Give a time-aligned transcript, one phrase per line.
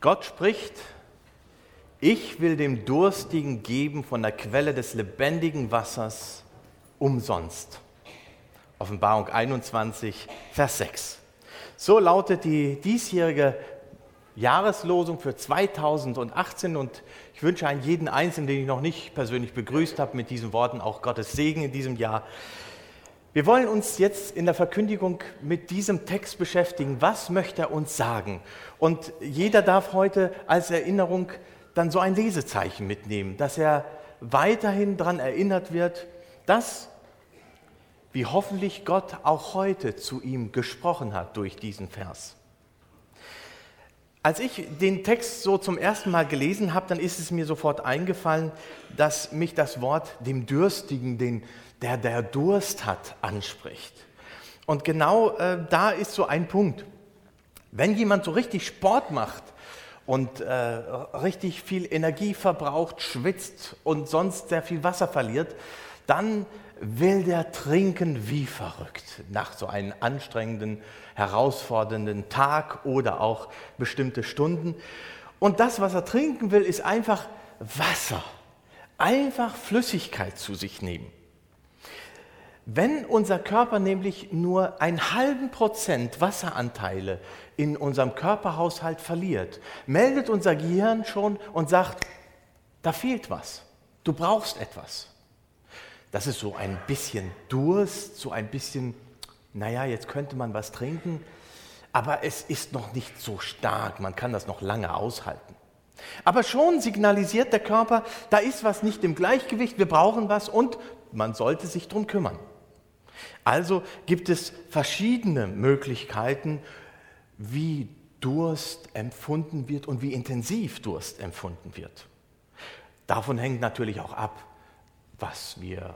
[0.00, 0.74] Gott spricht,
[1.98, 6.44] ich will dem Durstigen geben von der Quelle des lebendigen Wassers
[7.00, 7.80] umsonst.
[8.78, 11.18] Offenbarung 21, Vers 6.
[11.76, 13.56] So lautet die diesjährige
[14.36, 17.02] Jahreslosung für 2018 und
[17.34, 20.80] ich wünsche an jeden Einzelnen, den ich noch nicht persönlich begrüßt habe, mit diesen Worten
[20.80, 22.22] auch Gottes Segen in diesem Jahr.
[23.34, 26.96] Wir wollen uns jetzt in der Verkündigung mit diesem Text beschäftigen.
[27.00, 28.40] Was möchte er uns sagen?
[28.78, 31.30] Und jeder darf heute als Erinnerung
[31.74, 33.84] dann so ein Lesezeichen mitnehmen, dass er
[34.20, 36.06] weiterhin daran erinnert wird,
[36.46, 36.88] dass,
[38.12, 42.34] wie hoffentlich Gott auch heute zu ihm gesprochen hat durch diesen Vers.
[44.22, 47.84] Als ich den Text so zum ersten Mal gelesen habe, dann ist es mir sofort
[47.84, 48.52] eingefallen,
[48.96, 51.44] dass mich das Wort dem Dürstigen, den,
[51.82, 53.94] der der Durst hat, anspricht.
[54.66, 56.84] Und genau äh, da ist so ein Punkt.
[57.70, 59.42] Wenn jemand so richtig Sport macht
[60.06, 65.54] und äh, richtig viel Energie verbraucht, schwitzt und sonst sehr viel Wasser verliert,
[66.06, 66.46] dann
[66.80, 70.80] will der trinken wie verrückt nach so einem anstrengenden,
[71.14, 74.74] herausfordernden Tag oder auch bestimmte Stunden.
[75.38, 77.26] Und das, was er trinken will, ist einfach
[77.58, 78.22] Wasser,
[78.96, 81.10] einfach Flüssigkeit zu sich nehmen.
[82.70, 87.18] Wenn unser Körper nämlich nur einen halben Prozent Wasseranteile
[87.56, 92.06] in unserem Körperhaushalt verliert, meldet unser Gehirn schon und sagt,
[92.82, 93.62] da fehlt was,
[94.04, 95.06] du brauchst etwas.
[96.10, 98.92] Das ist so ein bisschen Durst, so ein bisschen,
[99.54, 101.24] naja, jetzt könnte man was trinken,
[101.94, 105.54] aber es ist noch nicht so stark, man kann das noch lange aushalten.
[106.22, 110.76] Aber schon signalisiert der Körper, da ist was nicht im Gleichgewicht, wir brauchen was und
[111.12, 112.38] man sollte sich darum kümmern.
[113.44, 116.60] Also gibt es verschiedene Möglichkeiten,
[117.38, 117.88] wie
[118.20, 122.06] Durst empfunden wird und wie intensiv Durst empfunden wird.
[123.06, 124.44] Davon hängt natürlich auch ab,
[125.18, 125.94] was wir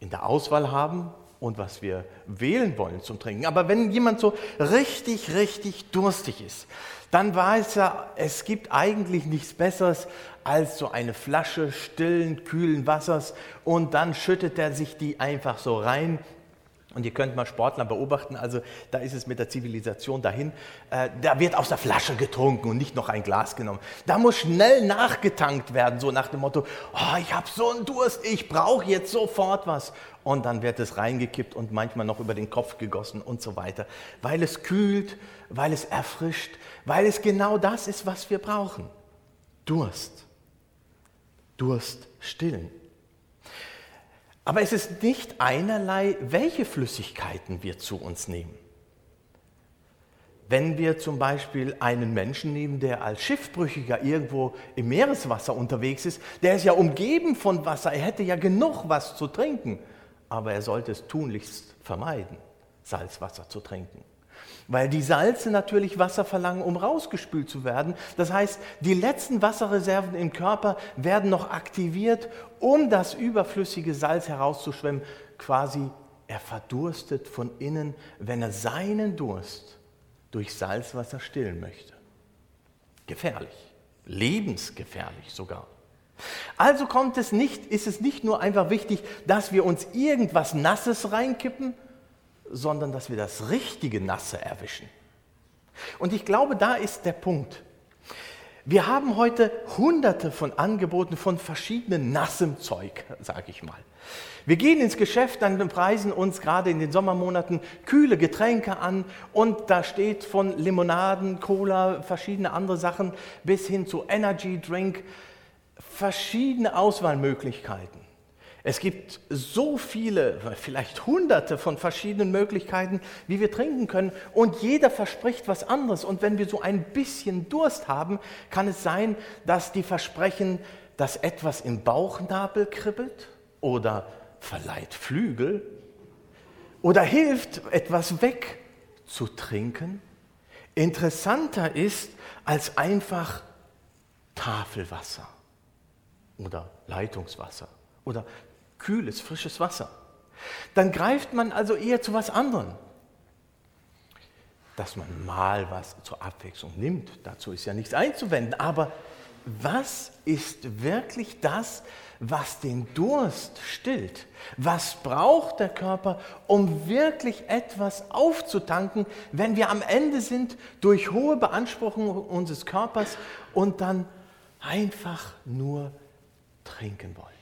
[0.00, 1.10] in der Auswahl haben
[1.40, 3.46] und was wir wählen wollen zum Trinken.
[3.46, 6.66] Aber wenn jemand so richtig, richtig durstig ist,
[7.10, 10.08] dann weiß er, es gibt eigentlich nichts Besseres
[10.44, 15.78] als so eine Flasche stillen, kühlen Wassers und dann schüttet er sich die einfach so
[15.78, 16.18] rein
[16.96, 20.50] und ihr könnt mal Sportler beobachten, also da ist es mit der Zivilisation dahin.
[20.88, 23.80] Äh, da wird aus der Flasche getrunken und nicht noch ein Glas genommen.
[24.06, 28.24] Da muss schnell nachgetankt werden, so nach dem Motto, oh, ich habe so einen Durst,
[28.24, 29.92] ich brauche jetzt sofort was.
[30.24, 33.86] Und dann wird es reingekippt und manchmal noch über den Kopf gegossen und so weiter.
[34.22, 35.18] Weil es kühlt,
[35.50, 36.52] weil es erfrischt,
[36.86, 38.88] weil es genau das ist, was wir brauchen.
[39.66, 40.24] Durst.
[41.58, 42.70] Durst stillen.
[44.46, 48.54] Aber es ist nicht einerlei, welche Flüssigkeiten wir zu uns nehmen.
[50.48, 56.22] Wenn wir zum Beispiel einen Menschen nehmen, der als Schiffbrüchiger irgendwo im Meereswasser unterwegs ist,
[56.42, 59.80] der ist ja umgeben von Wasser, er hätte ja genug was zu trinken,
[60.28, 62.36] aber er sollte es tunlichst vermeiden,
[62.84, 64.04] Salzwasser zu trinken
[64.68, 67.94] weil die Salze natürlich Wasser verlangen, um rausgespült zu werden.
[68.16, 72.28] Das heißt, die letzten Wasserreserven im Körper werden noch aktiviert,
[72.58, 75.02] um das überflüssige Salz herauszuschwemmen.
[75.38, 75.90] Quasi,
[76.26, 79.78] er verdurstet von innen, wenn er seinen Durst
[80.32, 81.92] durch Salzwasser stillen möchte.
[83.06, 83.54] Gefährlich,
[84.06, 85.68] lebensgefährlich sogar.
[86.56, 91.12] Also kommt es nicht, ist es nicht nur einfach wichtig, dass wir uns irgendwas Nasses
[91.12, 91.74] reinkippen,
[92.50, 94.88] sondern dass wir das richtige Nasse erwischen.
[95.98, 97.62] Und ich glaube, da ist der Punkt.
[98.64, 103.78] Wir haben heute hunderte von Angeboten von verschiedenen nassem Zeug, sage ich mal.
[104.44, 109.70] Wir gehen ins Geschäft, dann preisen uns gerade in den Sommermonaten kühle Getränke an und
[109.70, 113.12] da steht von Limonaden, Cola, verschiedene andere Sachen
[113.42, 115.02] bis hin zu Energy Drink,
[115.78, 118.05] verschiedene Auswahlmöglichkeiten.
[118.68, 124.10] Es gibt so viele, vielleicht hunderte von verschiedenen Möglichkeiten, wie wir trinken können.
[124.34, 126.02] Und jeder verspricht was anderes.
[126.02, 128.18] Und wenn wir so ein bisschen Durst haben,
[128.50, 129.14] kann es sein,
[129.44, 130.58] dass die versprechen,
[130.96, 133.28] dass etwas im Bauchnabel kribbelt
[133.60, 134.08] oder
[134.40, 135.62] verleiht Flügel
[136.82, 140.02] oder hilft, etwas wegzutrinken.
[140.74, 142.10] Interessanter ist
[142.44, 143.44] als einfach
[144.34, 145.28] Tafelwasser
[146.38, 147.68] oder Leitungswasser
[148.06, 148.24] oder
[148.78, 149.90] kühles, frisches Wasser.
[150.74, 152.74] Dann greift man also eher zu was anderem.
[154.76, 158.92] Dass man mal was zur Abwechslung nimmt, dazu ist ja nichts einzuwenden, aber
[159.46, 161.82] was ist wirklich das,
[162.18, 164.26] was den Durst stillt?
[164.56, 171.36] Was braucht der Körper, um wirklich etwas aufzutanken, wenn wir am Ende sind durch hohe
[171.36, 173.16] Beanspruchung unseres Körpers
[173.54, 174.06] und dann
[174.60, 175.92] einfach nur
[176.64, 177.35] trinken wollen?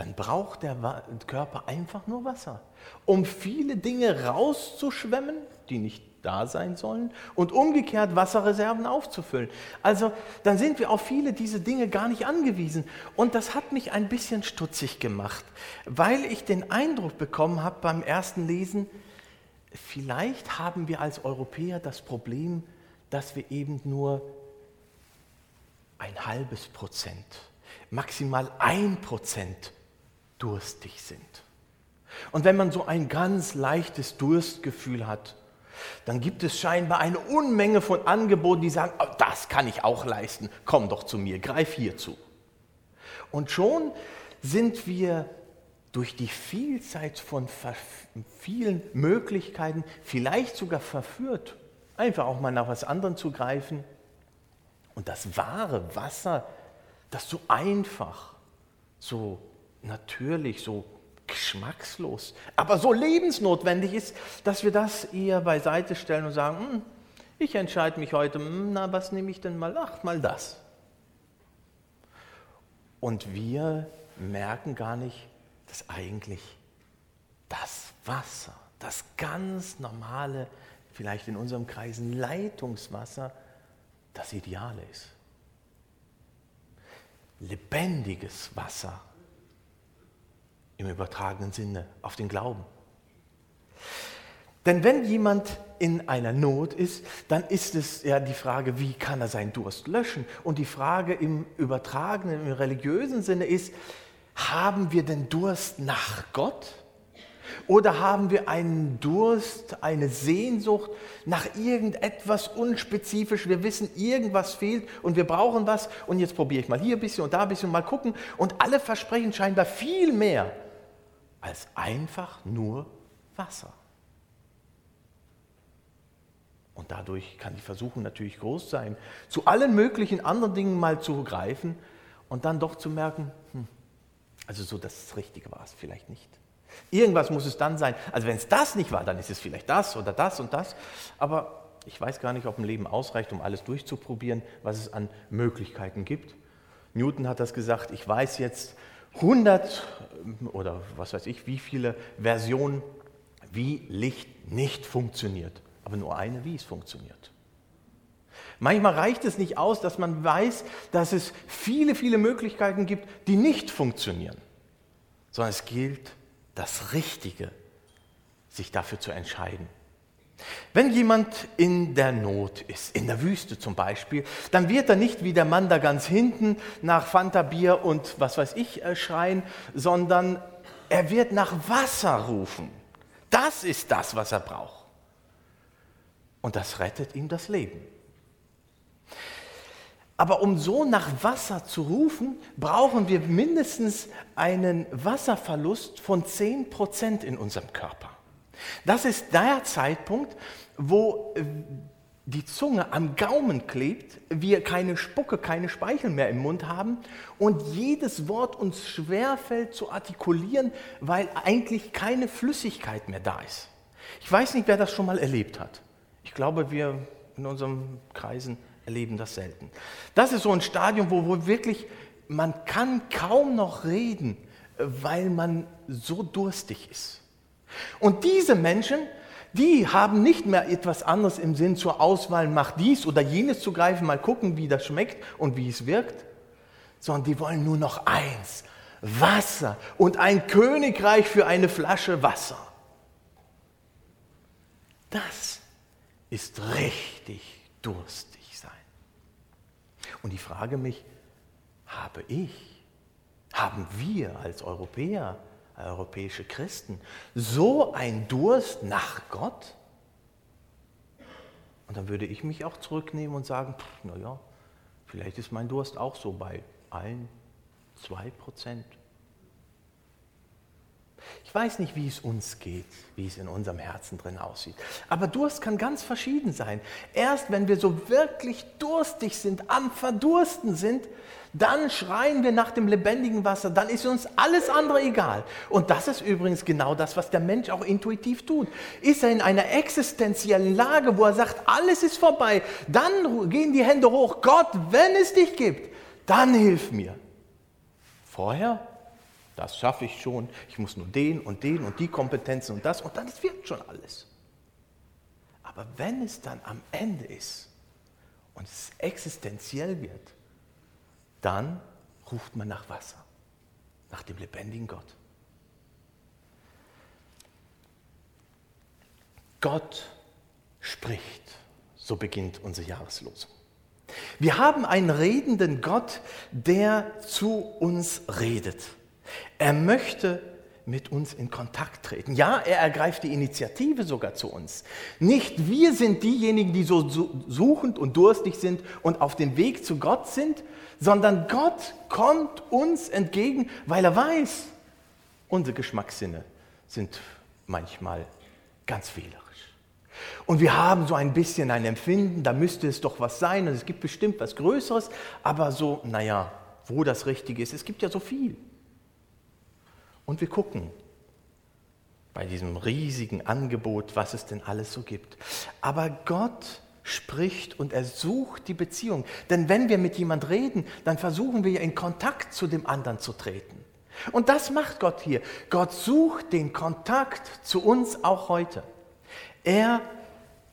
[0.00, 2.62] Dann braucht der Körper einfach nur Wasser,
[3.04, 5.36] um viele Dinge rauszuschwemmen,
[5.68, 9.50] die nicht da sein sollen und umgekehrt Wasserreserven aufzufüllen.
[9.82, 10.10] Also
[10.42, 12.84] dann sind wir auf viele diese Dinge gar nicht angewiesen.
[13.14, 15.44] Und das hat mich ein bisschen stutzig gemacht,
[15.84, 18.86] weil ich den Eindruck bekommen habe beim ersten Lesen,
[19.70, 22.62] vielleicht haben wir als Europäer das Problem,
[23.10, 24.22] dass wir eben nur
[25.98, 27.26] ein halbes Prozent,
[27.90, 29.74] maximal ein Prozent
[30.40, 31.20] durstig sind.
[32.32, 35.36] Und wenn man so ein ganz leichtes Durstgefühl hat,
[36.04, 40.04] dann gibt es scheinbar eine Unmenge von Angeboten, die sagen, oh, das kann ich auch
[40.04, 42.18] leisten, komm doch zu mir, greif hier zu.
[43.30, 43.92] Und schon
[44.42, 45.26] sind wir
[45.92, 47.48] durch die Vielzeit von
[48.38, 51.56] vielen Möglichkeiten vielleicht sogar verführt,
[51.96, 53.84] einfach auch mal nach was anderem zu greifen.
[54.94, 56.46] Und das wahre Wasser,
[57.10, 58.34] das so einfach,
[58.98, 59.38] so
[59.82, 60.84] natürlich, so
[61.26, 66.82] geschmackslos, aber so lebensnotwendig ist, dass wir das eher beiseite stellen und sagen, hm,
[67.38, 69.76] ich entscheide mich heute, hm, na, was nehme ich denn mal?
[69.78, 70.56] Ach, mal das.
[73.00, 73.86] Und wir
[74.18, 75.26] merken gar nicht,
[75.68, 76.42] dass eigentlich
[77.48, 80.46] das Wasser, das ganz normale,
[80.92, 83.32] vielleicht in unserem Kreisen Leitungswasser,
[84.12, 85.08] das Ideale ist.
[87.38, 89.00] Lebendiges Wasser
[90.80, 92.64] im übertragenen Sinne auf den Glauben.
[94.66, 99.20] Denn wenn jemand in einer Not ist, dann ist es ja die Frage, wie kann
[99.20, 100.26] er seinen Durst löschen?
[100.44, 103.72] Und die Frage im übertragenen, im religiösen Sinne ist,
[104.34, 106.74] haben wir denn Durst nach Gott?
[107.66, 110.90] Oder haben wir einen Durst, eine Sehnsucht
[111.24, 113.48] nach irgendetwas unspezifisch?
[113.48, 117.00] Wir wissen, irgendwas fehlt und wir brauchen was und jetzt probiere ich mal hier ein
[117.00, 118.14] bisschen und da ein bisschen und mal gucken.
[118.36, 120.52] Und alle versprechen scheinbar viel mehr
[121.40, 122.86] als einfach nur
[123.36, 123.72] Wasser.
[126.74, 128.96] Und dadurch kann die Versuchung natürlich groß sein,
[129.28, 131.76] zu allen möglichen anderen Dingen mal zu greifen
[132.28, 133.68] und dann doch zu merken, hm,
[134.46, 136.28] also so das Richtige war es vielleicht nicht.
[136.90, 137.94] Irgendwas muss es dann sein.
[138.12, 140.74] Also wenn es das nicht war, dann ist es vielleicht das oder das und das.
[141.18, 145.08] Aber ich weiß gar nicht, ob ein Leben ausreicht, um alles durchzuprobieren, was es an
[145.30, 146.34] Möglichkeiten gibt.
[146.94, 148.76] Newton hat das gesagt, ich weiß jetzt,
[149.14, 149.86] 100
[150.52, 152.82] oder was weiß ich, wie viele Versionen,
[153.52, 157.32] wie Licht nicht funktioniert, aber nur eine, wie es funktioniert.
[158.58, 163.36] Manchmal reicht es nicht aus, dass man weiß, dass es viele, viele Möglichkeiten gibt, die
[163.36, 164.36] nicht funktionieren,
[165.30, 166.12] sondern es gilt,
[166.54, 167.50] das Richtige,
[168.48, 169.68] sich dafür zu entscheiden.
[170.72, 175.24] Wenn jemand in der Not ist, in der Wüste zum Beispiel, dann wird er nicht
[175.24, 179.42] wie der Mann da ganz hinten nach Fanta Bier und was weiß ich äh, schreien,
[179.74, 180.42] sondern
[180.88, 182.70] er wird nach Wasser rufen.
[183.30, 184.84] Das ist das, was er braucht.
[186.40, 187.80] Und das rettet ihm das Leben.
[190.16, 197.38] Aber um so nach Wasser zu rufen, brauchen wir mindestens einen Wasserverlust von 10% in
[197.38, 198.09] unserem Körper.
[198.84, 200.36] Das ist der Zeitpunkt,
[200.76, 201.44] wo äh,
[202.26, 206.98] die Zunge am Gaumen klebt, wir keine Spucke, keine Speichel mehr im Mund haben
[207.38, 213.68] und jedes Wort uns schwerfällt zu artikulieren, weil eigentlich keine Flüssigkeit mehr da ist.
[214.20, 215.80] Ich weiß nicht, wer das schon mal erlebt hat.
[216.22, 216.98] Ich glaube, wir
[217.36, 219.70] in unseren Kreisen erleben das selten.
[220.14, 221.86] Das ist so ein Stadium, wo, wo wirklich
[222.28, 224.36] man kann kaum noch reden,
[224.78, 227.20] weil man so durstig ist.
[227.98, 229.00] Und diese Menschen,
[229.52, 233.72] die haben nicht mehr etwas anderes im Sinn zur Auswahl, mach dies oder jenes zu
[233.72, 236.24] greifen, mal gucken, wie das schmeckt und wie es wirkt,
[237.00, 238.64] sondern die wollen nur noch eins,
[239.00, 242.58] Wasser und ein Königreich für eine Flasche Wasser.
[245.08, 245.60] Das
[246.28, 247.42] ist richtig
[247.82, 248.70] durstig sein.
[250.22, 251.04] Und ich frage mich,
[251.86, 252.52] habe ich,
[253.52, 255.36] haben wir als Europäer
[255.84, 257.00] europäische Christen,
[257.34, 259.74] so ein Durst nach Gott?
[261.88, 264.38] Und dann würde ich mich auch zurücknehmen und sagen, naja,
[265.06, 267.28] vielleicht ist mein Durst auch so bei ein,
[267.96, 268.84] zwei Prozent.
[271.44, 272.84] Ich weiß nicht, wie es uns geht,
[273.16, 274.76] wie es in unserem Herzen drin aussieht.
[275.08, 276.80] Aber Durst kann ganz verschieden sein.
[277.12, 281.08] Erst wenn wir so wirklich durstig sind, am Verdursten sind,
[281.52, 285.42] dann schreien wir nach dem lebendigen Wasser, dann ist uns alles andere egal.
[285.68, 288.68] Und das ist übrigens genau das, was der Mensch auch intuitiv tut.
[289.00, 293.84] Ist er in einer existenziellen Lage, wo er sagt, alles ist vorbei, dann gehen die
[293.84, 295.92] Hände hoch, Gott, wenn es dich gibt,
[296.26, 297.16] dann hilf mir.
[298.24, 298.86] Vorher,
[299.56, 303.02] das schaffe ich schon, ich muss nur den und den und die Kompetenzen und das
[303.02, 304.26] und dann wird schon alles.
[305.62, 307.68] Aber wenn es dann am Ende ist
[308.54, 310.34] und es existenziell wird,
[311.40, 311.80] dann
[312.30, 313.24] ruft man nach Wasser,
[314.10, 315.16] nach dem lebendigen Gott.
[319.60, 320.06] Gott
[320.80, 321.56] spricht,
[321.96, 323.50] so beginnt unsere Jahreslosung.
[324.38, 328.82] Wir haben einen redenden Gott, der zu uns redet.
[329.58, 330.42] Er möchte
[330.86, 332.34] mit uns in Kontakt treten.
[332.34, 334.84] Ja, er ergreift die Initiative sogar zu uns.
[335.18, 337.08] Nicht wir sind diejenigen, die so
[337.48, 340.62] suchend und durstig sind und auf dem Weg zu Gott sind,
[340.98, 344.64] sondern Gott kommt uns entgegen, weil er weiß,
[345.48, 346.44] unsere Geschmackssinne
[346.86, 347.20] sind
[347.66, 348.26] manchmal
[348.86, 349.40] ganz fehlerisch.
[350.44, 353.74] Und wir haben so ein bisschen ein Empfinden, da müsste es doch was sein und
[353.74, 355.10] es gibt bestimmt was Größeres,
[355.42, 356.52] aber so, naja,
[356.86, 358.56] wo das Richtige ist, es gibt ja so viel.
[360.30, 360.92] Und wir gucken
[362.34, 365.36] bei diesem riesigen Angebot, was es denn alles so gibt.
[365.80, 369.24] Aber Gott spricht und er sucht die Beziehung.
[369.50, 373.18] Denn wenn wir mit jemand reden, dann versuchen wir ja in Kontakt zu dem anderen
[373.18, 373.84] zu treten.
[374.30, 375.40] Und das macht Gott hier.
[375.68, 378.84] Gott sucht den Kontakt zu uns auch heute.
[379.64, 380.00] Er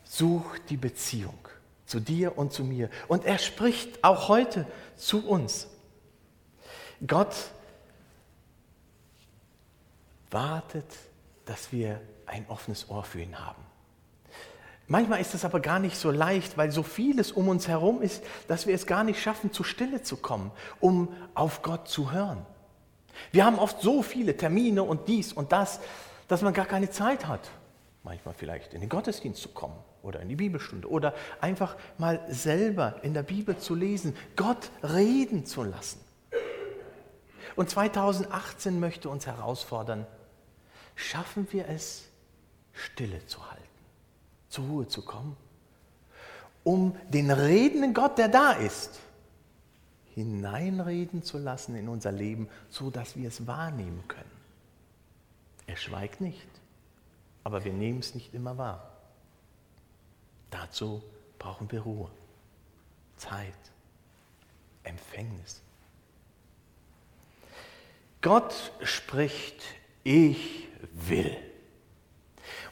[0.04, 1.48] sucht die Beziehung
[1.84, 2.90] zu dir und zu mir.
[3.08, 5.66] Und er spricht auch heute zu uns.
[7.04, 7.34] Gott
[10.30, 10.86] wartet,
[11.44, 13.62] dass wir ein offenes Ohr für ihn haben.
[14.86, 18.24] Manchmal ist es aber gar nicht so leicht, weil so vieles um uns herum ist,
[18.48, 22.44] dass wir es gar nicht schaffen, zur Stille zu kommen, um auf Gott zu hören.
[23.32, 25.80] Wir haben oft so viele Termine und dies und das,
[26.26, 27.50] dass man gar keine Zeit hat,
[28.02, 32.96] manchmal vielleicht in den Gottesdienst zu kommen oder in die Bibelstunde oder einfach mal selber
[33.02, 36.00] in der Bibel zu lesen, Gott reden zu lassen.
[37.58, 40.06] Und 2018 möchte uns herausfordern,
[40.94, 42.04] schaffen wir es,
[42.72, 43.64] Stille zu halten
[44.48, 45.36] zur Ruhe zu kommen,
[46.62, 49.00] um den redenden Gott, der da ist,
[50.14, 54.30] hineinreden zu lassen in unser Leben, so dass wir es wahrnehmen können.
[55.66, 56.46] Er schweigt nicht,
[57.42, 58.88] aber wir nehmen es nicht immer wahr.
[60.52, 61.02] Dazu
[61.40, 62.08] brauchen wir Ruhe,
[63.16, 63.52] Zeit,
[64.84, 65.60] Empfängnis.
[68.20, 69.62] Gott spricht,
[70.04, 71.36] ich will.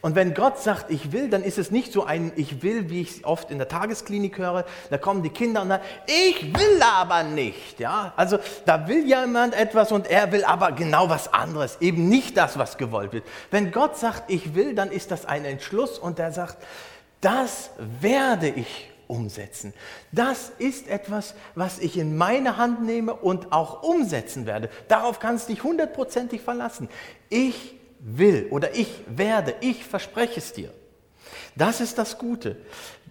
[0.01, 3.01] Und wenn Gott sagt, ich will, dann ist es nicht so ein Ich will, wie
[3.01, 4.65] ich es oft in der Tagesklinik höre.
[4.89, 7.79] Da kommen die Kinder und sagen, ich will aber nicht.
[7.79, 8.13] Ja?
[8.15, 12.57] Also da will jemand etwas und er will aber genau was anderes, eben nicht das,
[12.57, 13.25] was gewollt wird.
[13.49, 16.57] Wenn Gott sagt, ich will, dann ist das ein Entschluss und er sagt,
[17.21, 19.73] das werde ich umsetzen.
[20.11, 24.69] Das ist etwas, was ich in meine Hand nehme und auch umsetzen werde.
[24.87, 26.89] Darauf kannst du dich hundertprozentig verlassen.
[27.29, 30.73] Ich will oder ich werde, ich verspreche es dir.
[31.55, 32.57] Das ist das Gute.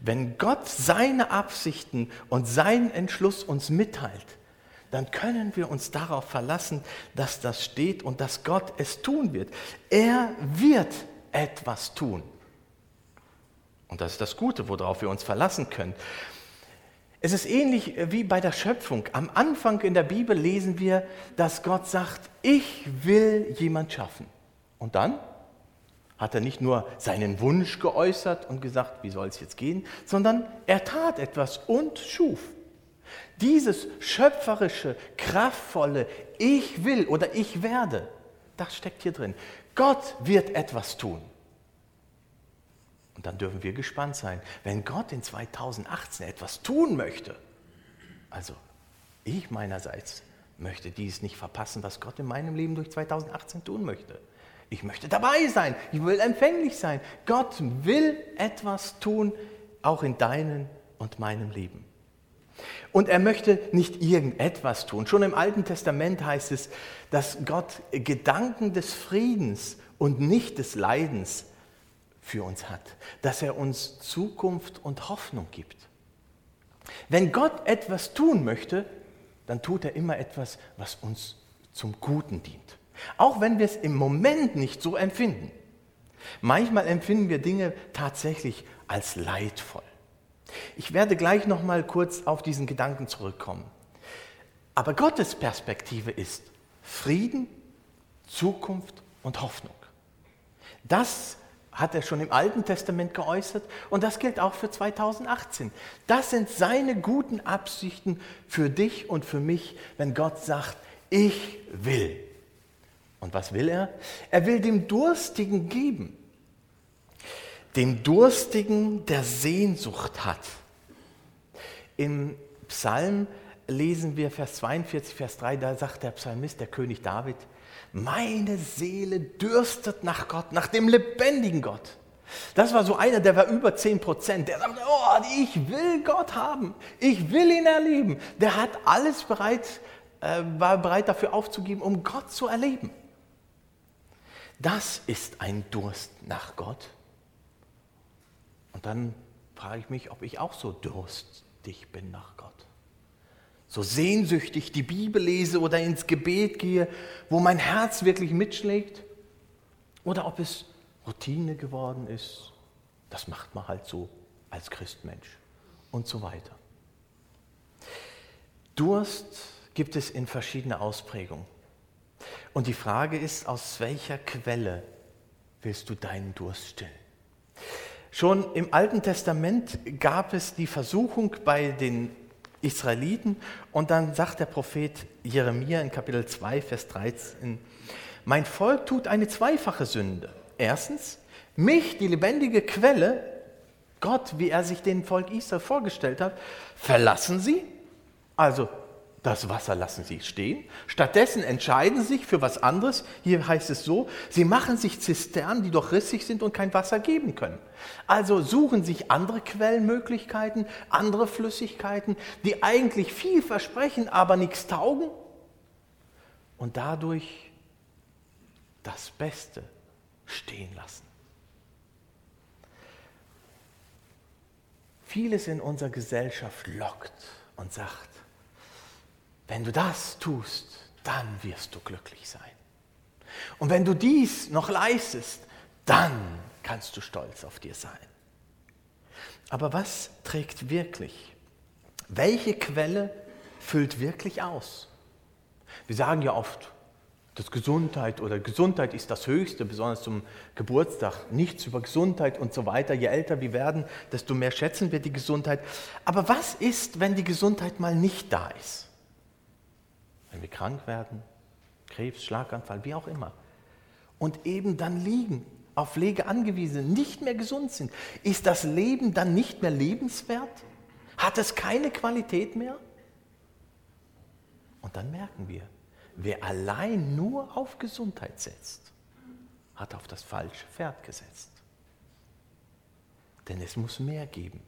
[0.01, 4.27] Wenn Gott seine Absichten und seinen Entschluss uns mitteilt,
[4.91, 6.83] dann können wir uns darauf verlassen,
[7.15, 9.53] dass das steht und dass Gott es tun wird.
[9.91, 10.95] Er wird
[11.33, 12.23] etwas tun.
[13.89, 15.95] Und das ist das Gute, worauf wir uns verlassen können.
[17.21, 19.05] Es ist ähnlich wie bei der Schöpfung.
[19.13, 24.27] Am Anfang in der Bibel lesen wir, dass Gott sagt, ich will jemand schaffen.
[24.79, 25.19] Und dann
[26.19, 30.47] hat er nicht nur seinen Wunsch geäußert und gesagt, wie soll es jetzt gehen, sondern
[30.67, 32.41] er tat etwas und schuf.
[33.41, 36.07] Dieses schöpferische, kraftvolle
[36.39, 38.09] Ich will oder ich werde,
[38.57, 39.35] das steckt hier drin.
[39.75, 41.21] Gott wird etwas tun.
[43.17, 47.35] Und dann dürfen wir gespannt sein, wenn Gott in 2018 etwas tun möchte.
[48.31, 48.55] Also
[49.25, 50.23] ich meinerseits
[50.59, 54.19] möchte dies nicht verpassen, was Gott in meinem Leben durch 2018 tun möchte.
[54.69, 55.75] Ich möchte dabei sein.
[55.93, 57.01] Ich will empfänglich sein.
[57.25, 59.33] Gott will etwas tun,
[59.83, 60.67] auch in deinem
[60.99, 61.85] und meinem Leben.
[62.93, 65.07] Und er möchte nicht irgendetwas tun.
[65.07, 66.71] Schon im Alten Testament heißt es,
[67.11, 71.47] dass Gott Gedanken des Friedens und nicht des Leidens
[72.27, 72.97] für uns hat.
[73.23, 75.77] Dass er uns Zukunft und Hoffnung gibt.
[77.09, 78.85] Wenn Gott etwas tun möchte,
[79.47, 81.37] dann tut er immer etwas, was uns
[81.73, 82.79] zum Guten dient.
[83.17, 85.53] Auch wenn wir es im Moment nicht so empfinden.
[86.41, 89.85] Manchmal empfinden wir Dinge tatsächlich als leidvoll.
[90.77, 93.65] Ich werde gleich noch mal kurz auf diesen Gedanken zurückkommen.
[94.75, 96.43] Aber Gottes Perspektive ist
[96.83, 97.47] Frieden,
[98.27, 99.75] Zukunft und Hoffnung.
[100.83, 101.37] Das
[101.77, 105.71] hat er schon im Alten Testament geäußert und das gilt auch für 2018.
[106.07, 108.19] Das sind seine guten Absichten
[108.49, 110.77] für dich und für mich, wenn Gott sagt,
[111.11, 112.19] ich will.
[113.21, 113.91] Und was will er?
[114.31, 116.17] Er will dem Durstigen geben.
[117.77, 120.41] Dem Durstigen, der Sehnsucht hat.
[121.99, 122.37] Im
[122.69, 123.27] Psalm
[123.69, 127.37] lesen wir Vers 42, Vers 3, da sagt der Psalmist, der König David,
[127.97, 131.97] meine Seele dürstet nach Gott, nach dem lebendigen Gott.
[132.55, 134.49] Das war so einer, der war über 10 Prozent.
[134.49, 136.75] Der sagte, oh, ich will Gott haben.
[136.99, 138.21] Ich will ihn erleben.
[138.39, 139.81] Der hat alles bereit,
[140.21, 142.91] äh, war bereit dafür aufzugeben, um Gott zu erleben.
[144.59, 146.91] Das ist ein Durst nach Gott.
[148.73, 149.15] Und dann
[149.55, 152.56] frage ich mich, ob ich auch so durstig bin nach Gott.
[153.77, 156.89] So sehnsüchtig die Bibel lese oder ins Gebet gehe,
[157.29, 159.03] wo mein Herz wirklich mitschlägt.
[160.03, 160.65] Oder ob es
[161.07, 162.55] Routine geworden ist.
[163.11, 164.09] Das macht man halt so
[164.49, 165.29] als Christmensch
[165.91, 166.53] und so weiter.
[168.77, 171.45] Durst gibt es in verschiedene Ausprägungen.
[172.55, 174.85] Und die Frage ist, aus welcher Quelle
[175.61, 176.91] willst du deinen Durst stillen?
[178.11, 182.17] Schon im Alten Testament gab es die Versuchung bei den
[182.67, 183.37] Israeliten
[183.73, 184.93] und dann sagt der Prophet
[185.23, 187.59] Jeremia in Kapitel 2, Vers 13,
[188.25, 190.31] mein Volk tut eine zweifache Sünde.
[190.59, 191.19] Erstens,
[191.55, 193.23] mich, die lebendige Quelle,
[194.01, 196.33] Gott, wie er sich den Volk Israel vorgestellt hat,
[196.77, 197.65] verlassen sie,
[198.37, 198.69] also
[199.27, 200.65] das Wasser lassen sie stehen.
[200.87, 203.05] Stattdessen entscheiden sie sich für was anderes.
[203.25, 207.01] Hier heißt es so, sie machen sich Zisternen, die doch rissig sind und kein Wasser
[207.01, 207.59] geben können.
[208.07, 215.11] Also suchen sich andere Quellenmöglichkeiten, andere Flüssigkeiten, die eigentlich viel versprechen, aber nichts taugen.
[216.57, 217.51] Und dadurch
[218.85, 219.65] das Beste
[220.25, 221.03] stehen lassen.
[225.05, 227.13] Vieles in unserer Gesellschaft lockt
[227.57, 228.09] und sagt,
[229.49, 232.43] wenn du das tust, dann wirst du glücklich sein.
[233.59, 235.41] Und wenn du dies noch leistest,
[235.85, 237.93] dann kannst du stolz auf dir sein.
[239.51, 241.33] Aber was trägt wirklich?
[242.09, 243.11] Welche Quelle
[243.61, 244.89] füllt wirklich aus?
[245.87, 246.73] Wir sagen ja oft,
[247.37, 250.23] dass Gesundheit oder Gesundheit ist das Höchste, besonders zum
[250.55, 251.31] Geburtstag.
[251.31, 252.95] Nichts über Gesundheit und so weiter.
[252.95, 255.61] Je älter wir werden, desto mehr schätzen wir die Gesundheit.
[256.05, 258.86] Aber was ist, wenn die Gesundheit mal nicht da ist?
[260.31, 261.23] Wenn wir krank werden,
[261.89, 263.33] Krebs, Schlaganfall, wie auch immer,
[264.19, 269.35] und eben dann liegen, auf Pflege angewiesen, nicht mehr gesund sind, ist das Leben dann
[269.35, 270.65] nicht mehr lebenswert?
[271.19, 272.79] Hat es keine Qualität mehr?
[274.81, 275.69] Und dann merken wir,
[276.17, 278.93] wer allein nur auf Gesundheit setzt,
[279.75, 281.51] hat auf das falsche Pferd gesetzt.
[283.49, 284.61] Denn es muss mehr geben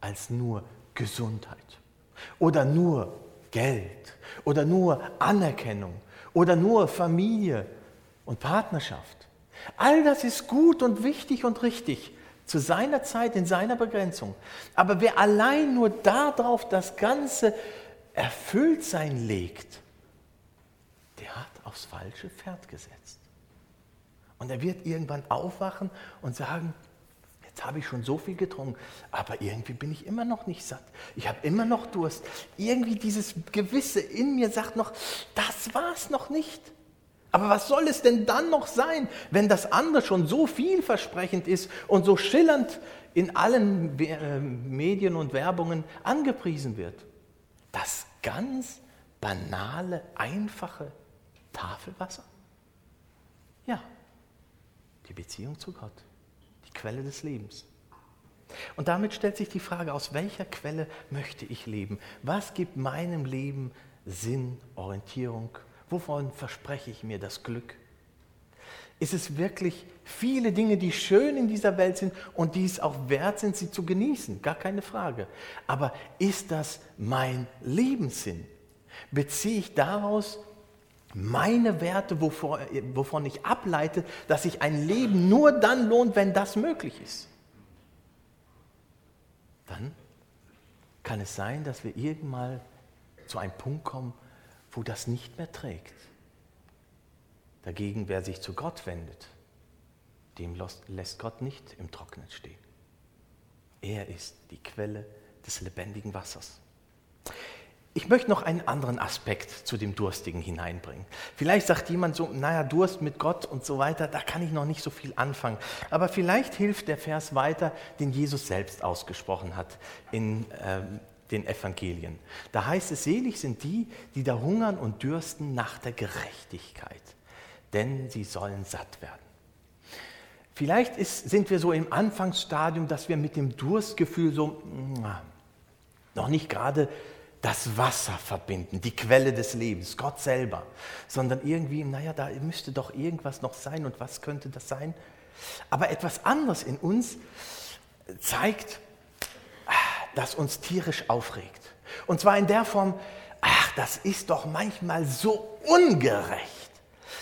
[0.00, 1.80] als nur Gesundheit
[2.38, 3.18] oder nur
[3.52, 5.94] Geld oder nur Anerkennung
[6.34, 7.66] oder nur Familie
[8.24, 9.28] und Partnerschaft.
[9.76, 12.12] All das ist gut und wichtig und richtig
[12.46, 14.34] zu seiner Zeit, in seiner Begrenzung.
[14.74, 17.54] Aber wer allein nur darauf das ganze
[18.14, 19.80] Erfülltsein legt,
[21.20, 23.20] der hat aufs falsche Pferd gesetzt.
[24.38, 25.88] Und er wird irgendwann aufwachen
[26.20, 26.74] und sagen,
[27.54, 28.78] Jetzt habe ich schon so viel getrunken,
[29.10, 30.82] aber irgendwie bin ich immer noch nicht satt.
[31.16, 32.24] Ich habe immer noch Durst.
[32.56, 34.92] Irgendwie dieses Gewisse in mir sagt noch,
[35.34, 36.62] das war es noch nicht.
[37.30, 41.70] Aber was soll es denn dann noch sein, wenn das andere schon so vielversprechend ist
[41.88, 42.80] und so schillernd
[43.12, 47.04] in allen äh, Medien und Werbungen angepriesen wird?
[47.70, 48.80] Das ganz
[49.20, 50.90] banale, einfache
[51.52, 52.24] Tafelwasser?
[53.66, 53.82] Ja,
[55.06, 55.92] die Beziehung zu Gott
[56.72, 57.64] die Quelle des Lebens.
[58.76, 61.98] Und damit stellt sich die Frage, aus welcher Quelle möchte ich leben?
[62.22, 63.72] Was gibt meinem Leben
[64.04, 65.50] Sinn, Orientierung?
[65.88, 67.74] Wovon verspreche ich mir das Glück?
[68.98, 73.08] Ist es wirklich viele Dinge, die schön in dieser Welt sind und die es auch
[73.08, 74.42] wert sind, sie zu genießen?
[74.42, 75.26] Gar keine Frage.
[75.66, 78.46] Aber ist das mein Lebenssinn?
[79.10, 80.38] Beziehe ich daraus
[81.14, 87.00] meine Werte, wovon ich ableite, dass sich ein Leben nur dann lohnt, wenn das möglich
[87.02, 87.28] ist,
[89.66, 89.94] dann
[91.02, 92.60] kann es sein, dass wir irgendwann
[93.26, 94.14] zu einem Punkt kommen,
[94.70, 95.94] wo das nicht mehr trägt.
[97.62, 99.28] Dagegen, wer sich zu Gott wendet,
[100.38, 100.56] dem
[100.88, 102.58] lässt Gott nicht im Trockenen stehen.
[103.80, 105.06] Er ist die Quelle
[105.46, 106.60] des lebendigen Wassers.
[107.94, 111.04] Ich möchte noch einen anderen Aspekt zu dem Durstigen hineinbringen.
[111.36, 114.64] Vielleicht sagt jemand so, naja, Durst mit Gott und so weiter, da kann ich noch
[114.64, 115.58] nicht so viel anfangen.
[115.90, 119.78] Aber vielleicht hilft der Vers weiter, den Jesus selbst ausgesprochen hat
[120.10, 120.80] in äh,
[121.30, 122.18] den Evangelien.
[122.50, 127.02] Da heißt es, selig sind die, die da hungern und dürsten nach der Gerechtigkeit,
[127.74, 129.20] denn sie sollen satt werden.
[130.54, 134.62] Vielleicht ist, sind wir so im Anfangsstadium, dass wir mit dem Durstgefühl so
[136.14, 136.88] noch nicht gerade
[137.42, 140.62] das Wasser verbinden, die Quelle des Lebens, Gott selber,
[141.08, 144.94] sondern irgendwie, naja, da müsste doch irgendwas noch sein und was könnte das sein?
[145.68, 147.16] Aber etwas anderes in uns
[148.20, 148.78] zeigt,
[150.14, 151.72] das uns tierisch aufregt.
[152.06, 152.94] Und zwar in der Form,
[153.40, 156.70] ach, das ist doch manchmal so ungerecht.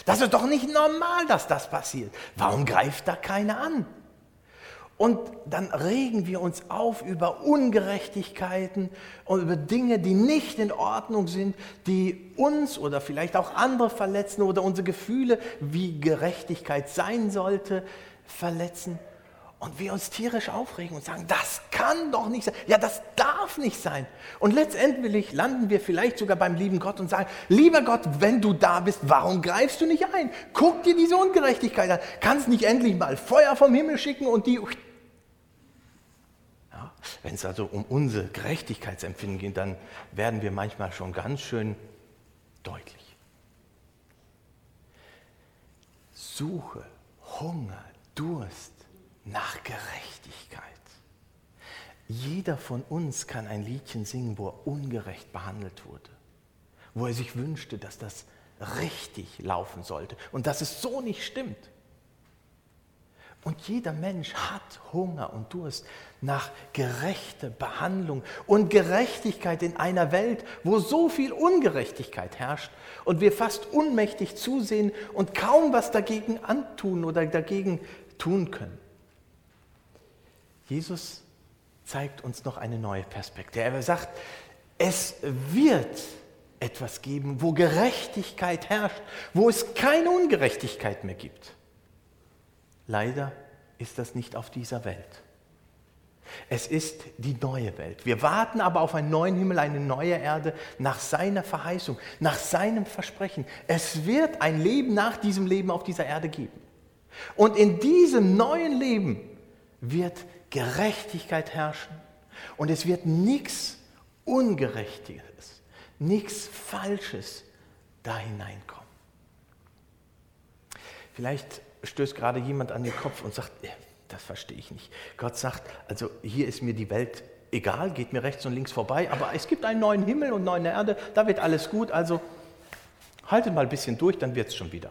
[0.04, 2.14] Das ist doch nicht normal, dass das passiert.
[2.36, 3.86] Warum greift da keiner an?
[5.00, 8.90] Und dann regen wir uns auf über Ungerechtigkeiten
[9.24, 14.42] und über Dinge, die nicht in Ordnung sind, die uns oder vielleicht auch andere verletzen
[14.42, 17.82] oder unsere Gefühle, wie Gerechtigkeit sein sollte,
[18.26, 18.98] verletzen.
[19.58, 22.54] Und wir uns tierisch aufregen und sagen, das kann doch nicht sein.
[22.66, 24.06] Ja, das darf nicht sein.
[24.38, 28.52] Und letztendlich landen wir vielleicht sogar beim lieben Gott und sagen, lieber Gott, wenn du
[28.52, 30.30] da bist, warum greifst du nicht ein?
[30.52, 31.98] Guck dir diese Ungerechtigkeit an.
[32.20, 34.58] Kannst nicht endlich mal Feuer vom Himmel schicken und die
[37.22, 39.76] wenn es also um unser Gerechtigkeitsempfinden geht, dann
[40.12, 41.76] werden wir manchmal schon ganz schön
[42.62, 43.16] deutlich.
[46.12, 46.84] Suche,
[47.40, 47.84] Hunger,
[48.14, 48.72] Durst
[49.24, 50.64] nach Gerechtigkeit.
[52.08, 56.10] Jeder von uns kann ein Liedchen singen, wo er ungerecht behandelt wurde,
[56.94, 58.24] wo er sich wünschte, dass das
[58.80, 61.69] richtig laufen sollte und dass es so nicht stimmt.
[63.42, 65.86] Und jeder Mensch hat Hunger und Durst
[66.20, 72.70] nach gerechter Behandlung und Gerechtigkeit in einer Welt, wo so viel Ungerechtigkeit herrscht
[73.06, 77.80] und wir fast unmächtig zusehen und kaum was dagegen antun oder dagegen
[78.18, 78.78] tun können.
[80.68, 81.22] Jesus
[81.84, 83.76] zeigt uns noch eine neue Perspektive.
[83.76, 84.08] Er sagt,
[84.76, 86.02] es wird
[86.60, 89.00] etwas geben, wo Gerechtigkeit herrscht,
[89.32, 91.54] wo es keine Ungerechtigkeit mehr gibt.
[92.90, 93.30] Leider
[93.78, 95.22] ist das nicht auf dieser Welt.
[96.48, 98.04] Es ist die neue Welt.
[98.04, 102.86] Wir warten aber auf einen neuen Himmel, eine neue Erde, nach seiner Verheißung, nach seinem
[102.86, 103.46] Versprechen.
[103.68, 106.60] Es wird ein Leben nach diesem Leben auf dieser Erde geben.
[107.36, 109.20] Und in diesem neuen Leben
[109.80, 111.94] wird Gerechtigkeit herrschen
[112.56, 113.78] und es wird nichts
[114.24, 115.62] Ungerechtiges,
[116.00, 117.44] nichts Falsches
[118.02, 118.84] da hineinkommen.
[121.14, 123.50] Vielleicht stößt gerade jemand an den Kopf und sagt,
[124.08, 124.90] das verstehe ich nicht.
[125.16, 129.10] Gott sagt, also hier ist mir die Welt egal, geht mir rechts und links vorbei,
[129.10, 132.20] aber es gibt einen neuen Himmel und neue Erde, da wird alles gut, also
[133.26, 134.90] haltet mal ein bisschen durch, dann wird es schon wieder.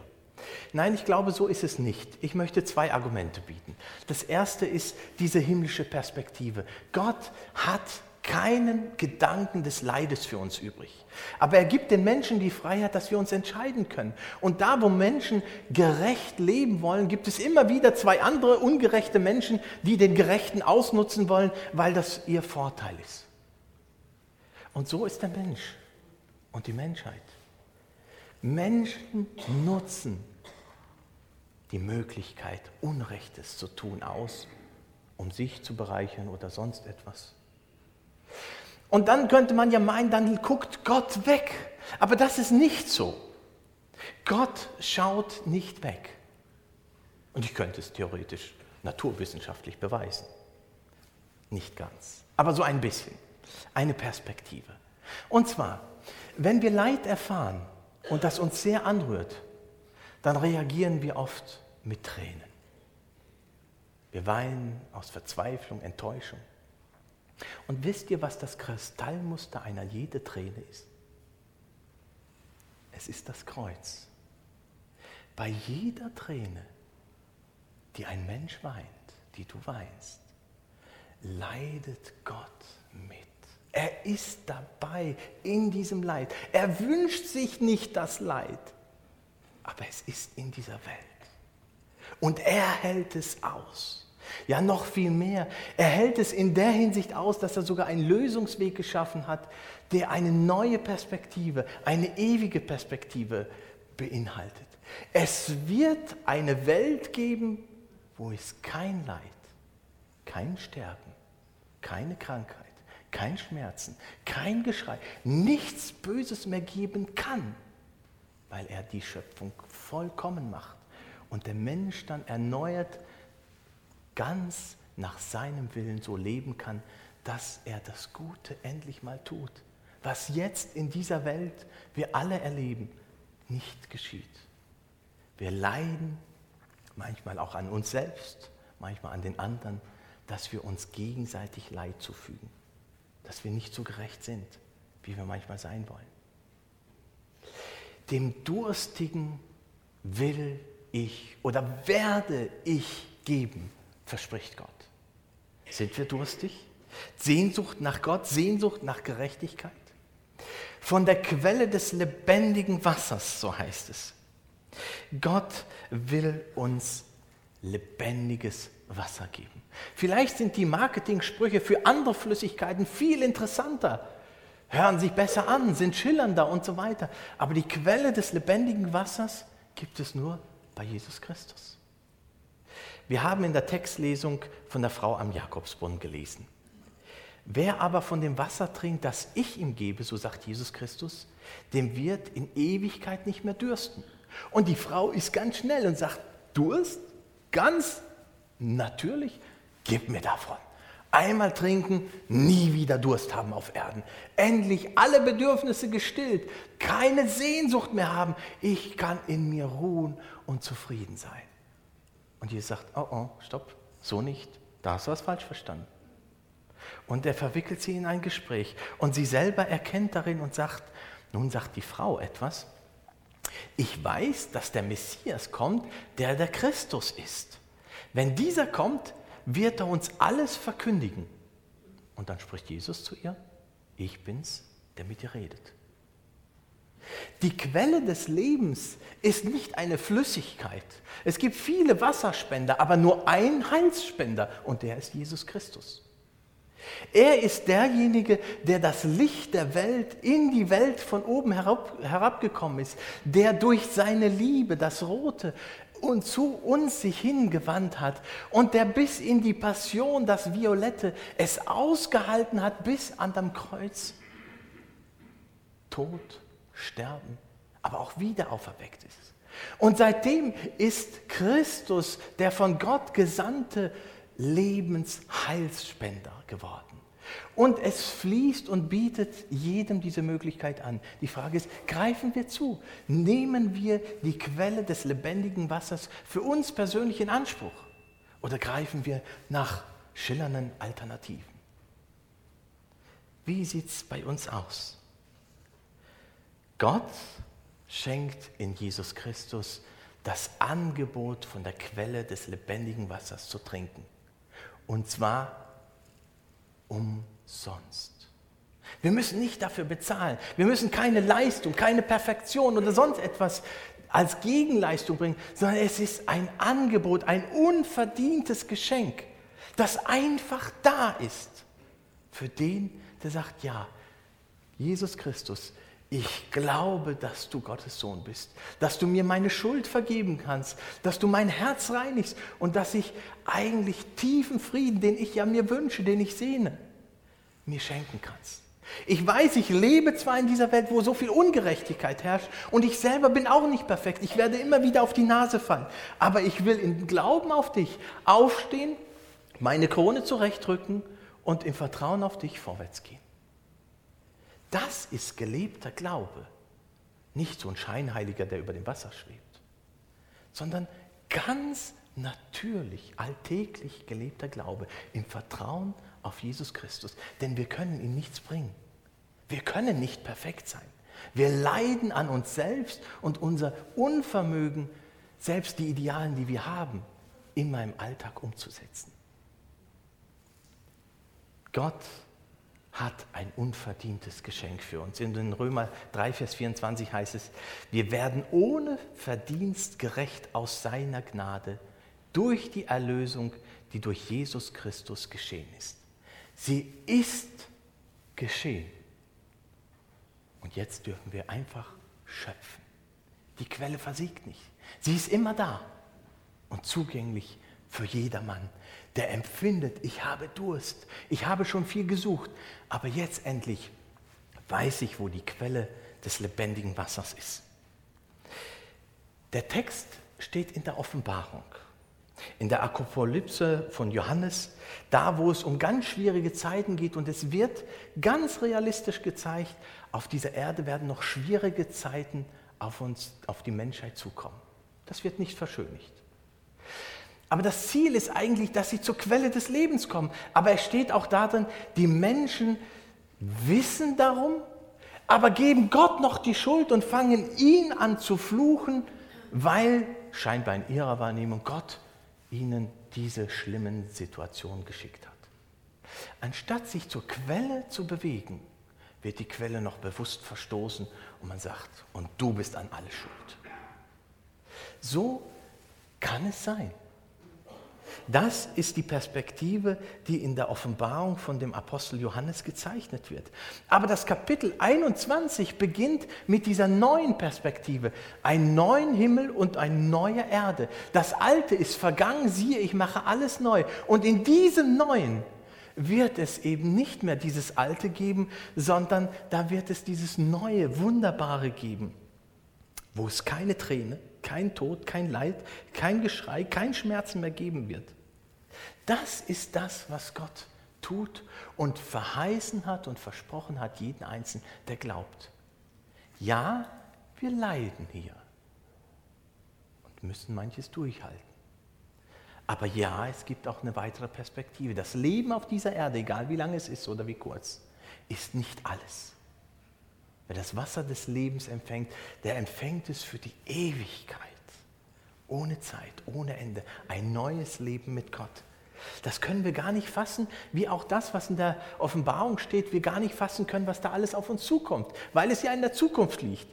[0.72, 2.18] Nein, ich glaube, so ist es nicht.
[2.20, 3.76] Ich möchte zwei Argumente bieten.
[4.06, 6.64] Das erste ist diese himmlische Perspektive.
[6.92, 7.82] Gott hat
[8.22, 11.04] keinen Gedanken des Leides für uns übrig.
[11.38, 14.12] Aber er gibt den Menschen die Freiheit, dass wir uns entscheiden können.
[14.40, 19.60] Und da, wo Menschen gerecht leben wollen, gibt es immer wieder zwei andere ungerechte Menschen,
[19.82, 23.26] die den Gerechten ausnutzen wollen, weil das ihr Vorteil ist.
[24.74, 25.74] Und so ist der Mensch
[26.52, 27.22] und die Menschheit.
[28.42, 29.26] Menschen
[29.64, 30.22] nutzen
[31.72, 34.46] die Möglichkeit, Unrechtes zu tun aus,
[35.16, 37.34] um sich zu bereichern oder sonst etwas.
[38.88, 41.52] Und dann könnte man ja meinen, dann guckt Gott weg.
[41.98, 43.14] Aber das ist nicht so.
[44.24, 46.10] Gott schaut nicht weg.
[47.32, 50.26] Und ich könnte es theoretisch naturwissenschaftlich beweisen.
[51.50, 53.16] Nicht ganz, aber so ein bisschen.
[53.74, 54.72] Eine Perspektive.
[55.28, 55.80] Und zwar,
[56.36, 57.60] wenn wir Leid erfahren
[58.08, 59.36] und das uns sehr anrührt,
[60.22, 62.50] dann reagieren wir oft mit Tränen.
[64.12, 66.38] Wir weinen aus Verzweiflung, Enttäuschung.
[67.66, 70.86] Und wisst ihr, was das Kristallmuster einer jede Träne ist?
[72.92, 74.06] Es ist das Kreuz.
[75.36, 76.66] Bei jeder Träne,
[77.96, 78.86] die ein Mensch weint,
[79.36, 80.20] die du weinst,
[81.22, 83.18] leidet Gott mit.
[83.72, 86.34] Er ist dabei in diesem Leid.
[86.52, 88.74] Er wünscht sich nicht das Leid,
[89.62, 90.98] aber es ist in dieser Welt.
[92.18, 94.09] Und er hält es aus.
[94.46, 95.46] Ja, noch viel mehr.
[95.76, 99.48] Er hält es in der Hinsicht aus, dass er sogar einen Lösungsweg geschaffen hat,
[99.92, 103.46] der eine neue Perspektive, eine ewige Perspektive
[103.96, 104.66] beinhaltet.
[105.12, 107.64] Es wird eine Welt geben,
[108.16, 109.20] wo es kein Leid,
[110.24, 111.12] kein Sterben,
[111.80, 112.56] keine Krankheit,
[113.10, 117.54] kein Schmerzen, kein Geschrei, nichts Böses mehr geben kann,
[118.48, 120.76] weil er die Schöpfung vollkommen macht
[121.30, 122.98] und der Mensch dann erneuert
[124.14, 126.82] ganz nach seinem Willen so leben kann,
[127.24, 129.52] dass er das Gute endlich mal tut,
[130.02, 132.90] was jetzt in dieser Welt wir alle erleben,
[133.48, 134.24] nicht geschieht.
[135.36, 136.16] Wir leiden
[136.96, 139.80] manchmal auch an uns selbst, manchmal an den anderen,
[140.26, 142.48] dass wir uns gegenseitig Leid zufügen,
[143.24, 144.46] dass wir nicht so gerecht sind,
[145.02, 146.06] wie wir manchmal sein wollen.
[148.10, 149.40] Dem Durstigen
[150.02, 150.60] will
[150.92, 153.70] ich oder werde ich geben,
[154.10, 154.68] verspricht Gott.
[155.70, 156.66] Sind wir durstig?
[157.16, 159.72] Sehnsucht nach Gott, Sehnsucht nach Gerechtigkeit?
[160.80, 164.12] Von der Quelle des lebendigen Wassers, so heißt es.
[165.20, 167.04] Gott will uns
[167.62, 169.62] lebendiges Wasser geben.
[169.94, 174.08] Vielleicht sind die Marketingsprüche für andere Flüssigkeiten viel interessanter,
[174.68, 177.08] hören sich besser an, sind schillernder und so weiter.
[177.38, 179.44] Aber die Quelle des lebendigen Wassers
[179.76, 180.40] gibt es nur
[180.74, 181.79] bei Jesus Christus.
[183.10, 186.46] Wir haben in der Textlesung von der Frau am Jakobsbrunnen gelesen.
[187.44, 191.26] Wer aber von dem Wasser trinkt, das ich ihm gebe, so sagt Jesus Christus,
[191.72, 194.04] dem wird in Ewigkeit nicht mehr dürsten.
[194.52, 196.20] Und die Frau ist ganz schnell und sagt,
[196.54, 197.00] Durst?
[197.50, 198.00] Ganz
[198.60, 199.40] natürlich,
[199.82, 200.56] gib mir davon.
[201.10, 204.04] Einmal trinken, nie wieder Durst haben auf Erden.
[204.36, 208.36] Endlich alle Bedürfnisse gestillt, keine Sehnsucht mehr haben.
[208.60, 211.42] Ich kann in mir ruhen und zufrieden sein.
[212.40, 214.50] Und Jesus sagt, oh oh, stopp, so nicht.
[214.82, 215.86] Da hast du was falsch verstanden.
[217.06, 218.74] Und er verwickelt sie in ein Gespräch.
[218.98, 220.82] Und sie selber erkennt darin und sagt,
[221.32, 222.66] nun sagt die Frau etwas,
[223.76, 227.58] ich weiß, dass der Messias kommt, der der Christus ist.
[228.12, 229.14] Wenn dieser kommt,
[229.46, 231.26] wird er uns alles verkündigen.
[232.16, 233.36] Und dann spricht Jesus zu ihr,
[233.96, 234.64] ich bin's,
[234.96, 235.72] der mit dir redet.
[237.42, 240.84] Die Quelle des Lebens ist nicht eine Flüssigkeit.
[241.24, 246.02] Es gibt viele Wasserspender, aber nur ein Heilsspender und der ist Jesus Christus.
[247.12, 252.78] Er ist derjenige, der das Licht der Welt in die Welt von oben herab, herabgekommen
[252.78, 255.54] ist, der durch seine Liebe das Rote
[256.00, 258.20] und zu uns sich hingewandt hat
[258.50, 264.14] und der bis in die Passion, das Violette, es ausgehalten hat bis an dem Kreuz.
[265.90, 266.39] Tod,
[266.80, 267.38] Sterben,
[267.82, 269.34] aber auch wieder auferweckt ist.
[269.78, 273.92] Und seitdem ist Christus der von Gott gesandte
[274.36, 276.84] Lebensheilsspender geworden.
[277.54, 281.00] Und es fließt und bietet jedem diese Möglichkeit an.
[281.20, 282.82] Die Frage ist, greifen wir zu?
[283.06, 287.72] Nehmen wir die Quelle des lebendigen Wassers für uns persönlich in Anspruch?
[288.40, 291.44] Oder greifen wir nach schillernden Alternativen?
[293.44, 294.99] Wie sieht es bei uns aus?
[296.80, 297.12] Gott
[297.86, 299.82] schenkt in Jesus Christus
[300.24, 304.04] das Angebot von der Quelle des lebendigen Wassers zu trinken.
[304.86, 305.66] Und zwar
[306.88, 308.28] umsonst.
[309.02, 310.38] Wir müssen nicht dafür bezahlen.
[310.56, 313.62] Wir müssen keine Leistung, keine Perfektion oder sonst etwas
[314.08, 319.22] als Gegenleistung bringen, sondern es ist ein Angebot, ein unverdientes Geschenk,
[319.76, 321.50] das einfach da ist
[322.32, 323.86] für den, der sagt, ja,
[324.78, 325.74] Jesus Christus,
[326.12, 331.20] ich glaube, dass du Gottes Sohn bist, dass du mir meine Schuld vergeben kannst, dass
[331.20, 333.12] du mein Herz reinigst und dass ich
[333.44, 336.76] eigentlich tiefen Frieden, den ich ja mir wünsche, den ich sehne,
[337.64, 338.62] mir schenken kannst.
[339.06, 342.98] Ich weiß, ich lebe zwar in dieser Welt, wo so viel Ungerechtigkeit herrscht und ich
[342.98, 344.24] selber bin auch nicht perfekt.
[344.24, 345.86] Ich werde immer wieder auf die Nase fallen.
[346.18, 348.96] Aber ich will im Glauben auf dich aufstehen,
[349.60, 351.04] meine Krone zurechtrücken
[351.44, 353.20] und im Vertrauen auf dich vorwärts gehen.
[354.70, 356.46] Das ist gelebter Glaube.
[357.34, 359.60] Nicht so ein Scheinheiliger, der über dem Wasser schwebt,
[360.52, 360.88] sondern
[361.28, 367.16] ganz natürlich, alltäglich gelebter Glaube im Vertrauen auf Jesus Christus.
[367.40, 368.74] Denn wir können ihm nichts bringen.
[369.48, 370.82] Wir können nicht perfekt sein.
[371.34, 374.88] Wir leiden an uns selbst und unser Unvermögen,
[375.38, 377.02] selbst die Idealen, die wir haben,
[377.54, 379.12] immer im Alltag umzusetzen.
[381.72, 382.00] Gott
[383.00, 385.20] hat ein unverdientes Geschenk für uns.
[385.20, 387.50] In den Römer 3, Vers 24 heißt es,
[387.90, 391.80] wir werden ohne Verdienst gerecht aus seiner Gnade
[392.32, 393.52] durch die Erlösung,
[393.92, 395.98] die durch Jesus Christus geschehen ist.
[396.54, 397.68] Sie ist
[398.36, 398.90] geschehen.
[400.60, 401.92] Und jetzt dürfen wir einfach
[402.26, 402.82] schöpfen.
[403.58, 404.60] Die Quelle versiegt nicht.
[405.00, 405.80] Sie ist immer da
[406.68, 407.58] und zugänglich
[407.90, 408.68] für jedermann,
[409.16, 412.50] der empfindet, ich habe Durst, ich habe schon viel gesucht,
[412.88, 413.90] aber jetzt endlich
[414.68, 415.88] weiß ich, wo die Quelle
[416.24, 417.62] des lebendigen Wassers ist.
[419.52, 420.06] Der Text
[420.38, 421.64] steht in der Offenbarung,
[422.60, 424.70] in der Apokalypse von Johannes,
[425.10, 427.82] da wo es um ganz schwierige Zeiten geht und es wird
[428.20, 429.74] ganz realistisch gezeigt,
[430.12, 432.46] auf dieser Erde werden noch schwierige Zeiten
[432.78, 434.56] auf uns, auf die Menschheit zukommen.
[435.06, 436.12] Das wird nicht verschönigt.
[437.50, 440.30] Aber das Ziel ist eigentlich, dass sie zur Quelle des Lebens kommen.
[440.54, 442.78] Aber es steht auch darin, die Menschen
[443.40, 444.62] wissen darum,
[445.26, 449.02] aber geben Gott noch die Schuld und fangen ihn an zu fluchen,
[449.50, 451.98] weil scheinbar in ihrer Wahrnehmung Gott
[452.52, 455.32] ihnen diese schlimmen Situationen geschickt hat.
[456.40, 458.60] Anstatt sich zur Quelle zu bewegen,
[459.22, 461.06] wird die Quelle noch bewusst verstoßen
[461.42, 463.32] und man sagt, und du bist an alle schuld.
[465.00, 465.42] So
[466.20, 466.92] kann es sein.
[468.28, 469.96] Das ist die Perspektive,
[470.26, 473.50] die in der Offenbarung von dem Apostel Johannes gezeichnet wird.
[473.88, 478.12] Aber das Kapitel 21 beginnt mit dieser neuen Perspektive.
[478.42, 480.88] Ein neuen Himmel und eine neue Erde.
[481.12, 483.84] Das Alte ist vergangen, siehe, ich mache alles neu.
[484.06, 485.42] Und in diesem Neuen
[485.96, 491.70] wird es eben nicht mehr dieses Alte geben, sondern da wird es dieses Neue, Wunderbare
[491.70, 492.14] geben,
[493.14, 495.56] wo es keine Träne, kein Tod, kein Leid,
[495.92, 498.12] kein Geschrei, kein Schmerzen mehr geben wird.
[499.06, 500.66] Das ist das, was Gott
[501.02, 501.44] tut
[501.76, 505.50] und verheißen hat und versprochen hat, jeden Einzelnen, der glaubt.
[506.38, 506.86] Ja,
[507.38, 508.34] wir leiden hier
[510.04, 511.50] und müssen manches durchhalten.
[512.66, 514.94] Aber ja, es gibt auch eine weitere Perspektive.
[514.94, 517.80] Das Leben auf dieser Erde, egal wie lange es ist oder wie kurz,
[518.28, 519.32] ist nicht alles.
[520.50, 522.10] Wer das Wasser des Lebens empfängt,
[522.42, 524.48] der empfängt es für die Ewigkeit.
[525.46, 526.82] Ohne Zeit, ohne Ende.
[527.06, 528.50] Ein neues Leben mit Gott.
[529.22, 532.98] Das können wir gar nicht fassen, wie auch das, was in der Offenbarung steht, wir
[532.98, 535.92] gar nicht fassen können, was da alles auf uns zukommt, weil es ja in der
[535.92, 536.66] Zukunft liegt.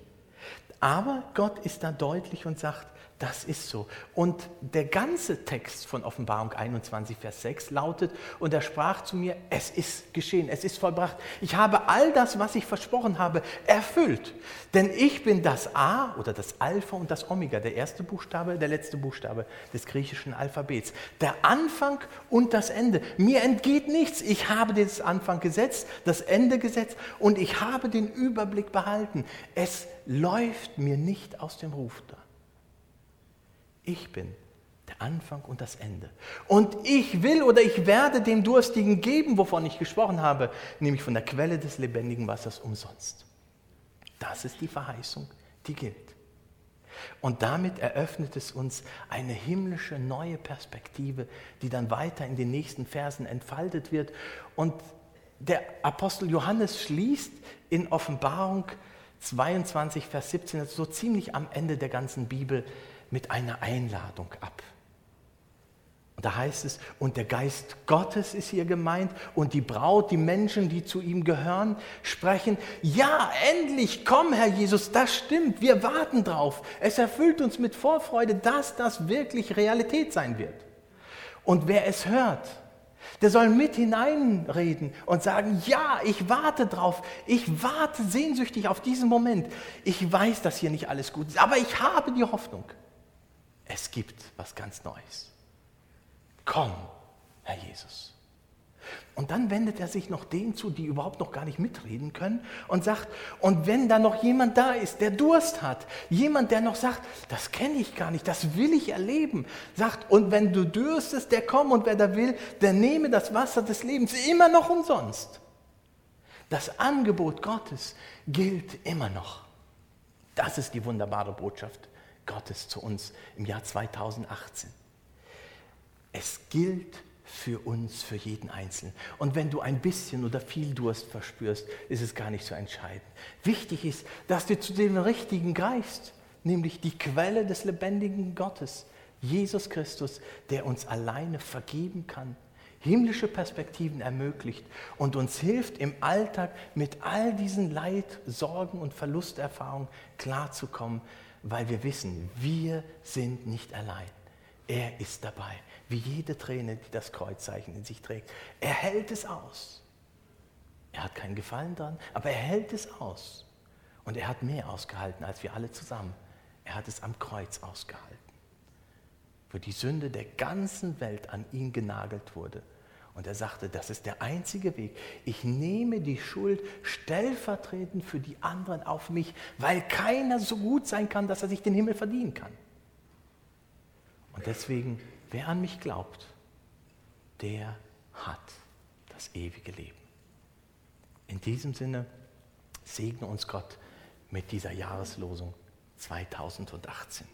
[0.80, 2.88] Aber Gott ist da deutlich und sagt,
[3.20, 3.88] das ist so.
[4.14, 9.36] Und der ganze Text von Offenbarung 21, Vers 6 lautet, und er sprach zu mir,
[9.50, 11.18] es ist geschehen, es ist vollbracht.
[11.42, 14.36] Ich habe all das, was ich versprochen habe, erfüllt.
[14.74, 18.68] Denn ich bin das A oder das Alpha und das Omega, der erste Buchstabe, der
[18.68, 20.94] letzte Buchstabe des griechischen Alphabets.
[21.20, 22.00] Der Anfang
[22.30, 23.02] und das Ende.
[23.18, 24.22] Mir entgeht nichts.
[24.22, 29.26] Ich habe den Anfang gesetzt, das Ende gesetzt und ich habe den Überblick behalten.
[29.56, 32.04] Es läuft mir nicht aus dem Ruf.
[33.88, 34.36] Ich bin
[34.90, 36.10] der Anfang und das Ende.
[36.48, 41.14] Und ich will oder ich werde dem Durstigen geben, wovon ich gesprochen habe, nämlich von
[41.14, 43.26] der Quelle des lebendigen Wassers umsonst.
[44.20, 45.28] Das ist die Verheißung,
[45.68, 45.96] die gilt.
[47.22, 51.28] Und damit eröffnet es uns eine himmlische neue Perspektive,
[51.62, 54.12] die dann weiter in den nächsten Versen entfaltet wird.
[54.58, 54.74] Und
[55.40, 57.32] der Apostel Johannes schließt
[57.70, 58.66] in Offenbarung
[59.22, 62.66] 22, Vers 17, so ziemlich am Ende der ganzen Bibel,
[63.12, 64.62] mit einer Einladung ab.
[66.18, 70.18] Und da heißt es, und der Geist Gottes ist hier gemeint und die Braut, die
[70.18, 76.24] Menschen, die zu ihm gehören, sprechen, ja, endlich, komm, Herr Jesus, das stimmt, wir warten
[76.24, 76.64] drauf.
[76.80, 80.56] Es erfüllt uns mit Vorfreude, dass das wirklich Realität sein wird.
[81.44, 82.50] Und wer es hört,
[83.22, 89.08] der soll mit hineinreden und sagen, ja, ich warte drauf, ich warte sehnsüchtig auf diesen
[89.08, 89.48] Moment.
[89.84, 92.64] Ich weiß, dass hier nicht alles gut ist, aber ich habe die Hoffnung
[93.68, 95.32] es gibt was ganz Neues.
[96.46, 96.74] Komm,
[97.44, 98.14] Herr Jesus.
[99.16, 102.46] Und dann wendet er sich noch denen zu, die überhaupt noch gar nicht mitreden können
[102.68, 103.08] und sagt,
[103.42, 107.52] und wenn da noch jemand da ist, der Durst hat, jemand, der noch sagt, das
[107.52, 111.72] kenne ich gar nicht, das will ich erleben, sagt, und wenn du dürstest, der komm
[111.72, 115.42] und wer da will, der nehme das Wasser des Lebens immer noch umsonst.
[116.50, 117.96] Das Angebot Gottes
[118.28, 119.42] gilt immer noch.
[120.36, 121.90] Das ist die wunderbare Botschaft
[122.28, 124.70] Gottes zu uns im Jahr 2018.
[126.12, 128.94] Es gilt für uns, für jeden Einzelnen.
[129.18, 133.02] Und wenn du ein bisschen oder viel Durst verspürst, ist es gar nicht so entscheidend.
[133.44, 136.14] Wichtig ist, dass du zu dem Richtigen greifst,
[136.44, 138.86] nämlich die Quelle des lebendigen Gottes,
[139.22, 142.38] Jesus Christus, der uns alleine vergeben kann,
[142.80, 144.66] himmlische Perspektiven ermöglicht
[144.98, 151.02] und uns hilft, im Alltag mit all diesen Leid, Sorgen und Verlusterfahrungen klarzukommen,
[151.52, 154.08] weil wir wissen, wir sind nicht allein.
[154.68, 155.56] Er ist dabei,
[155.88, 158.30] wie jede Träne, die das Kreuzzeichen in sich trägt.
[158.60, 159.82] Er hält es aus.
[160.92, 163.46] Er hat keinen Gefallen dran, aber er hält es aus.
[164.04, 166.14] Und er hat mehr ausgehalten als wir alle zusammen.
[166.66, 168.18] Er hat es am Kreuz ausgehalten,
[169.52, 172.62] wo die Sünde der ganzen Welt an ihn genagelt wurde.
[173.18, 174.96] Und er sagte, das ist der einzige Weg.
[175.26, 181.10] Ich nehme die Schuld stellvertretend für die anderen auf mich, weil keiner so gut sein
[181.10, 182.52] kann, dass er sich den Himmel verdienen kann.
[184.34, 185.02] Und deswegen,
[185.32, 186.28] wer an mich glaubt,
[187.42, 187.76] der
[188.14, 188.54] hat
[189.10, 189.98] das ewige Leben.
[191.26, 192.06] In diesem Sinne
[192.86, 193.80] segne uns Gott
[194.30, 195.56] mit dieser Jahreslosung
[195.98, 197.28] 2018.